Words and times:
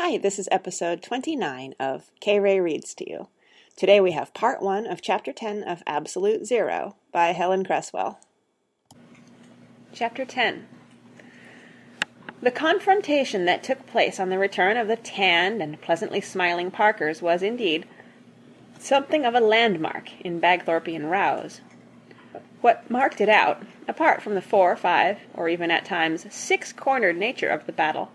Hi, 0.00 0.16
this 0.16 0.38
is 0.38 0.48
episode 0.52 1.02
29 1.02 1.74
of 1.80 2.12
K. 2.20 2.38
Ray 2.38 2.60
Reads 2.60 2.94
to 2.94 3.10
You. 3.10 3.26
Today 3.76 4.00
we 4.00 4.12
have 4.12 4.32
part 4.32 4.62
one 4.62 4.86
of 4.86 5.02
chapter 5.02 5.32
10 5.32 5.64
of 5.64 5.82
Absolute 5.88 6.46
Zero 6.46 6.94
by 7.10 7.32
Helen 7.32 7.64
Cresswell. 7.64 8.20
Chapter 9.92 10.24
10 10.24 10.68
The 12.40 12.52
confrontation 12.52 13.44
that 13.46 13.64
took 13.64 13.88
place 13.88 14.20
on 14.20 14.28
the 14.28 14.38
return 14.38 14.76
of 14.76 14.86
the 14.86 14.94
tanned 14.94 15.60
and 15.60 15.82
pleasantly 15.82 16.20
smiling 16.20 16.70
Parkers 16.70 17.20
was 17.20 17.42
indeed 17.42 17.84
something 18.78 19.24
of 19.24 19.34
a 19.34 19.40
landmark 19.40 20.12
in 20.20 20.40
Bagthorpian 20.40 21.10
rows. 21.10 21.60
What 22.60 22.88
marked 22.88 23.20
it 23.20 23.28
out, 23.28 23.64
apart 23.88 24.22
from 24.22 24.36
the 24.36 24.42
four, 24.42 24.76
five, 24.76 25.18
or 25.34 25.48
even 25.48 25.72
at 25.72 25.84
times 25.84 26.32
six 26.32 26.72
cornered 26.72 27.16
nature 27.16 27.48
of 27.48 27.66
the 27.66 27.72
battle, 27.72 28.12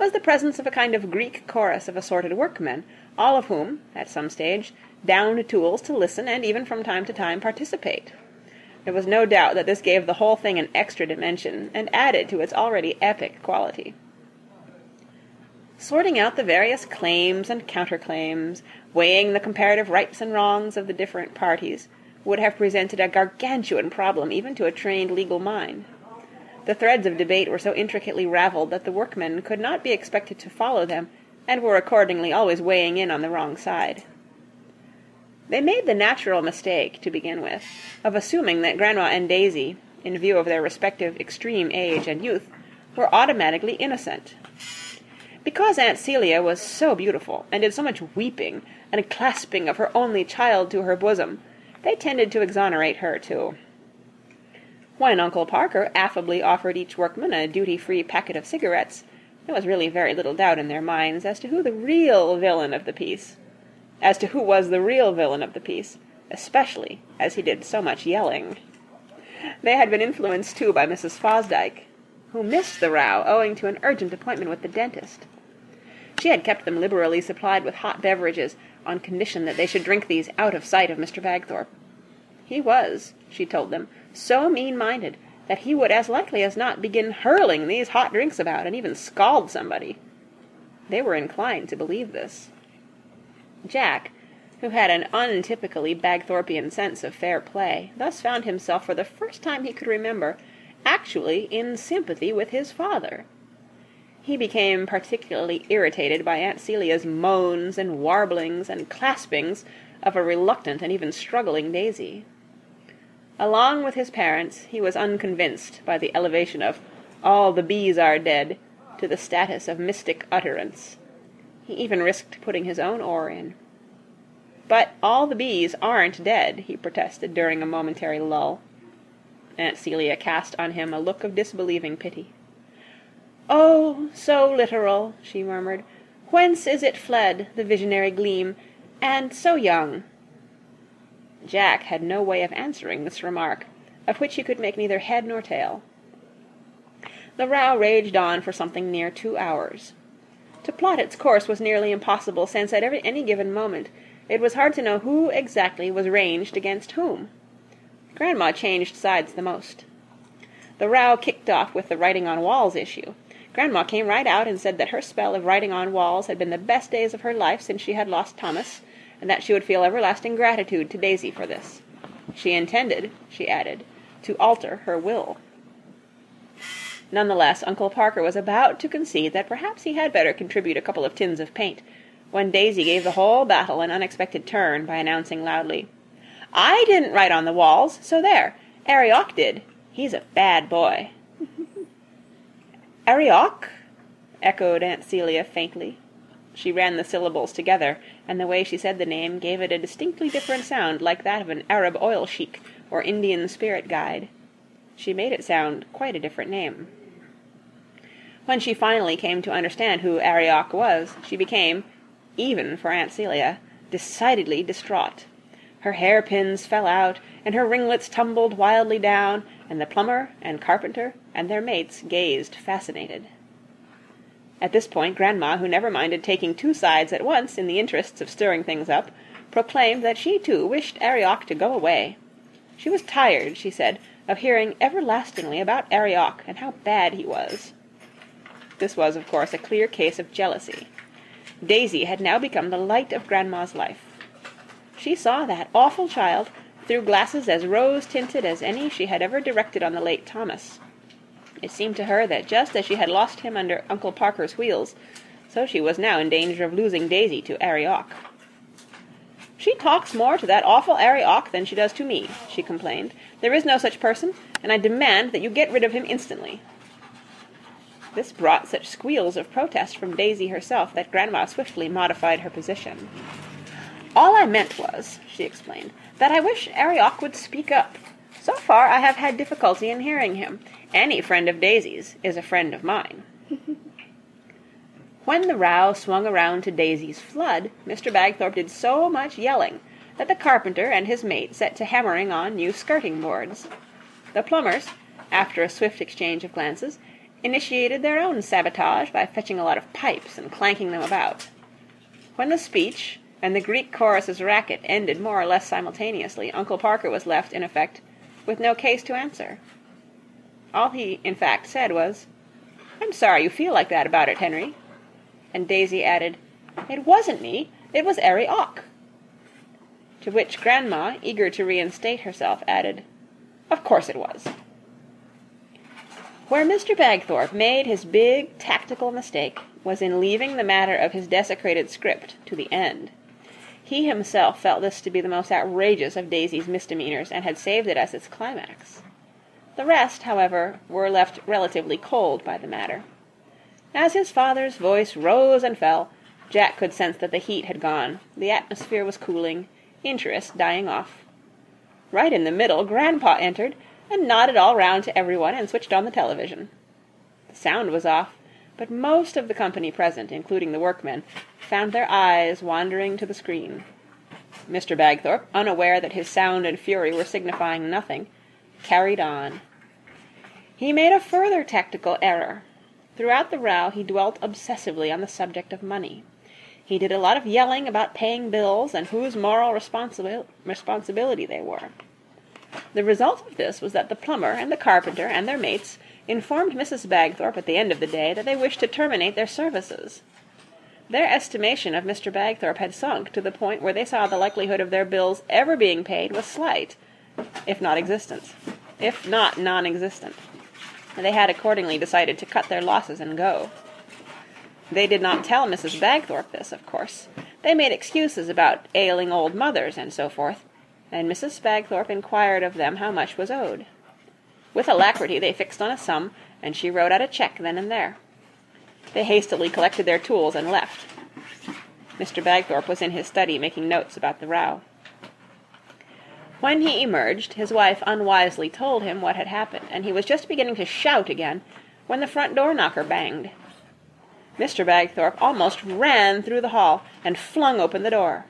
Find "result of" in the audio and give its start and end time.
383.04-383.58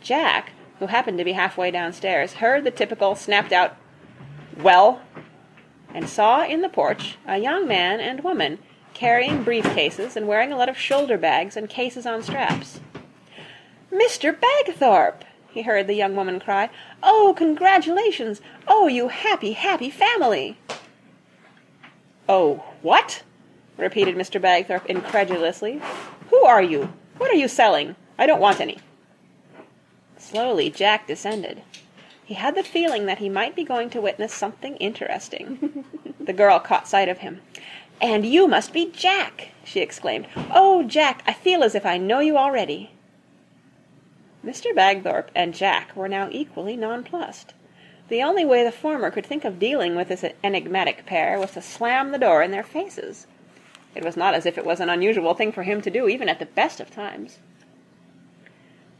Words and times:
Jack, 0.00 0.52
who 0.78 0.86
happened 0.86 1.18
to 1.18 1.24
be 1.24 1.32
halfway 1.32 1.72
downstairs, 1.72 2.34
heard 2.34 2.62
the 2.62 2.70
typical 2.70 3.16
snapped 3.16 3.52
out 3.52 3.76
"Well?" 4.56 5.00
And 5.94 6.08
saw 6.08 6.44
in 6.44 6.60
the 6.60 6.68
porch 6.68 7.16
a 7.26 7.38
young 7.38 7.66
man 7.66 8.00
and 8.00 8.22
woman 8.22 8.58
carrying 8.94 9.44
briefcases 9.44 10.16
and 10.16 10.28
wearing 10.28 10.52
a 10.52 10.56
lot 10.56 10.68
of 10.68 10.76
shoulder 10.76 11.16
bags 11.16 11.56
and 11.56 11.68
cases 11.68 12.06
on 12.06 12.22
straps. 12.22 12.80
"Mr. 13.92 14.34
Bagthorpe!" 14.38 15.24
he 15.50 15.62
heard 15.62 15.86
the 15.86 15.94
young 15.94 16.14
woman 16.14 16.38
cry. 16.38 16.68
"Oh, 17.02 17.34
congratulations! 17.36 18.40
Oh, 18.68 18.86
you 18.86 19.08
happy, 19.08 19.52
happy 19.52 19.90
family!" 19.90 20.58
"Oh, 22.28 22.62
what?" 22.82 23.22
repeated 23.76 24.16
Mr. 24.16 24.40
Bagthorpe 24.40 24.86
incredulously. 24.86 25.80
"Who 26.30 26.44
are 26.44 26.62
you? 26.62 26.92
What 27.18 27.30
are 27.30 27.36
you 27.36 27.48
selling? 27.48 27.96
I 28.18 28.26
don't 28.26 28.40
want 28.40 28.60
any." 28.60 28.78
Slowly 30.16 30.70
Jack 30.70 31.06
descended. 31.06 31.62
He 32.30 32.36
had 32.36 32.54
the 32.54 32.62
feeling 32.62 33.06
that 33.06 33.18
he 33.18 33.28
might 33.28 33.56
be 33.56 33.64
going 33.64 33.90
to 33.90 34.00
witness 34.00 34.32
something 34.32 34.76
interesting. 34.76 35.84
the 36.20 36.32
girl 36.32 36.60
caught 36.60 36.86
sight 36.86 37.08
of 37.08 37.18
him. 37.18 37.40
"And 38.00 38.24
you 38.24 38.46
must 38.46 38.72
be 38.72 38.86
Jack!" 38.86 39.48
she 39.64 39.80
exclaimed. 39.80 40.28
"Oh, 40.54 40.84
Jack, 40.84 41.24
I 41.26 41.32
feel 41.32 41.64
as 41.64 41.74
if 41.74 41.84
I 41.84 41.98
know 41.98 42.20
you 42.20 42.36
already." 42.36 42.92
Mr. 44.46 44.72
Bagthorpe 44.72 45.32
and 45.34 45.52
Jack 45.52 45.96
were 45.96 46.06
now 46.06 46.28
equally 46.30 46.76
nonplussed. 46.76 47.52
The 48.06 48.22
only 48.22 48.44
way 48.44 48.62
the 48.62 48.70
former 48.70 49.10
could 49.10 49.26
think 49.26 49.44
of 49.44 49.58
dealing 49.58 49.96
with 49.96 50.06
this 50.06 50.24
enigmatic 50.44 51.06
pair 51.06 51.36
was 51.36 51.50
to 51.54 51.60
slam 51.60 52.12
the 52.12 52.18
door 52.18 52.44
in 52.44 52.52
their 52.52 52.62
faces. 52.62 53.26
It 53.96 54.04
was 54.04 54.16
not 54.16 54.34
as 54.34 54.46
if 54.46 54.56
it 54.56 54.64
was 54.64 54.78
an 54.78 54.88
unusual 54.88 55.34
thing 55.34 55.50
for 55.50 55.64
him 55.64 55.82
to 55.82 55.90
do, 55.90 56.06
even 56.06 56.28
at 56.28 56.38
the 56.38 56.46
best 56.46 56.78
of 56.78 56.92
times. 56.92 57.40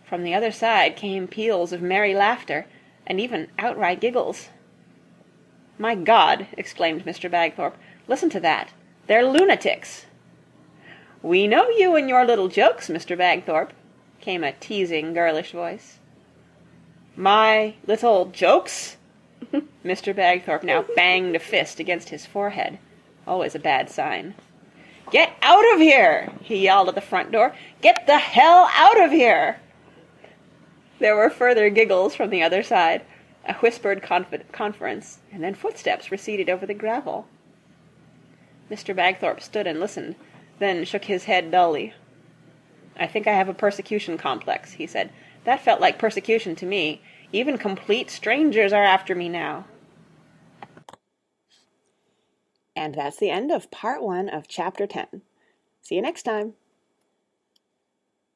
From 0.03 0.25
the 0.25 0.35
other 0.35 0.51
side 0.51 0.97
came 0.97 1.29
peals 1.29 1.73
of 1.73 1.81
merry 1.81 2.13
laughter, 2.13 2.67
and 3.07 3.21
even 3.21 3.49
outright 3.59 4.01
giggles. 4.01 4.51
"My 5.79 5.95
God!" 5.95 6.47
exclaimed 6.57 7.05
Mr. 7.05 7.31
Bagthorpe. 7.31 7.77
"Listen 8.07 8.29
to 8.31 8.41
that! 8.41 8.71
They're 9.07 9.25
lunatics!" 9.25 10.07
"We 11.23 11.47
know 11.47 11.69
you 11.71 11.97
and 11.97 12.09
your 12.09 12.25
little 12.25 12.49
jokes, 12.49 12.89
Mr. 12.89 13.17
Bagthorpe," 13.17 13.73
came 14.21 14.45
a 14.45 14.53
teasing, 14.53 15.15
girlish 15.15 15.53
voice. 15.53 15.99
"My 17.17 17.75
little 17.87 18.27
jokes?" 18.27 18.97
Mr. 19.85 20.15
Bagthorpe 20.15 20.63
now 20.63 20.85
banged 20.95 21.35
a 21.35 21.39
fist 21.39 21.81
against 21.81 22.11
his 22.11 22.27
forehead. 22.27 22.79
Always 23.27 23.55
a 23.55 23.59
bad 23.59 23.91
sign. 23.91 24.35
"Get 25.11 25.33
out 25.43 25.65
of 25.73 25.81
here!" 25.81 26.29
he 26.43 26.59
yelled 26.59 26.89
at 26.89 26.95
the 26.95 27.01
front 27.01 27.33
door. 27.33 27.55
"Get 27.81 28.07
the 28.07 28.19
hell 28.19 28.69
out 28.75 29.01
of 29.01 29.11
here!" 29.11 29.59
There 31.01 31.17
were 31.17 31.31
further 31.31 31.71
giggles 31.71 32.15
from 32.15 32.29
the 32.29 32.43
other 32.43 32.63
side, 32.63 33.03
a 33.47 33.55
whispered 33.55 34.03
conference, 34.03 35.21
and 35.33 35.43
then 35.43 35.55
footsteps 35.55 36.13
receded 36.13 36.51
over 36.51 36.67
the 36.67 36.75
gravel. 36.75 37.27
Mr. 38.71 38.95
Bagthorpe 38.95 39.41
stood 39.41 39.67
and 39.67 39.81
listened, 39.81 40.15
then 40.59 40.85
shook 40.85 41.07
his 41.07 41.25
head 41.25 41.51
dully. 41.51 41.95
"I 42.97 43.07
think 43.07 43.27
I 43.27 43.33
have 43.33 43.49
a 43.49 43.55
persecution 43.55 44.19
complex," 44.19 44.75
he 44.75 44.87
said. 44.87 45.11
"That 45.45 45.61
felt 45.61 45.81
like 45.81 45.99
persecution 45.99 46.55
to 46.57 46.67
me. 46.67 47.01
Even 47.33 47.57
complete 47.57 48.11
strangers 48.11 48.73
are 48.73 48.85
after 48.85 49.15
me 49.15 49.31
now." 49.31 49.65
And 52.77 52.95
that's 52.95 53.17
the 53.17 53.31
end 53.31 53.51
of 53.51 53.71
part 53.71 54.03
one 54.03 54.29
of 54.29 54.49
chapter 54.49 54.87
ten. 54.87 55.23
See 55.81 55.95
you 55.95 56.03
next 56.03 56.25
time. 56.25 56.55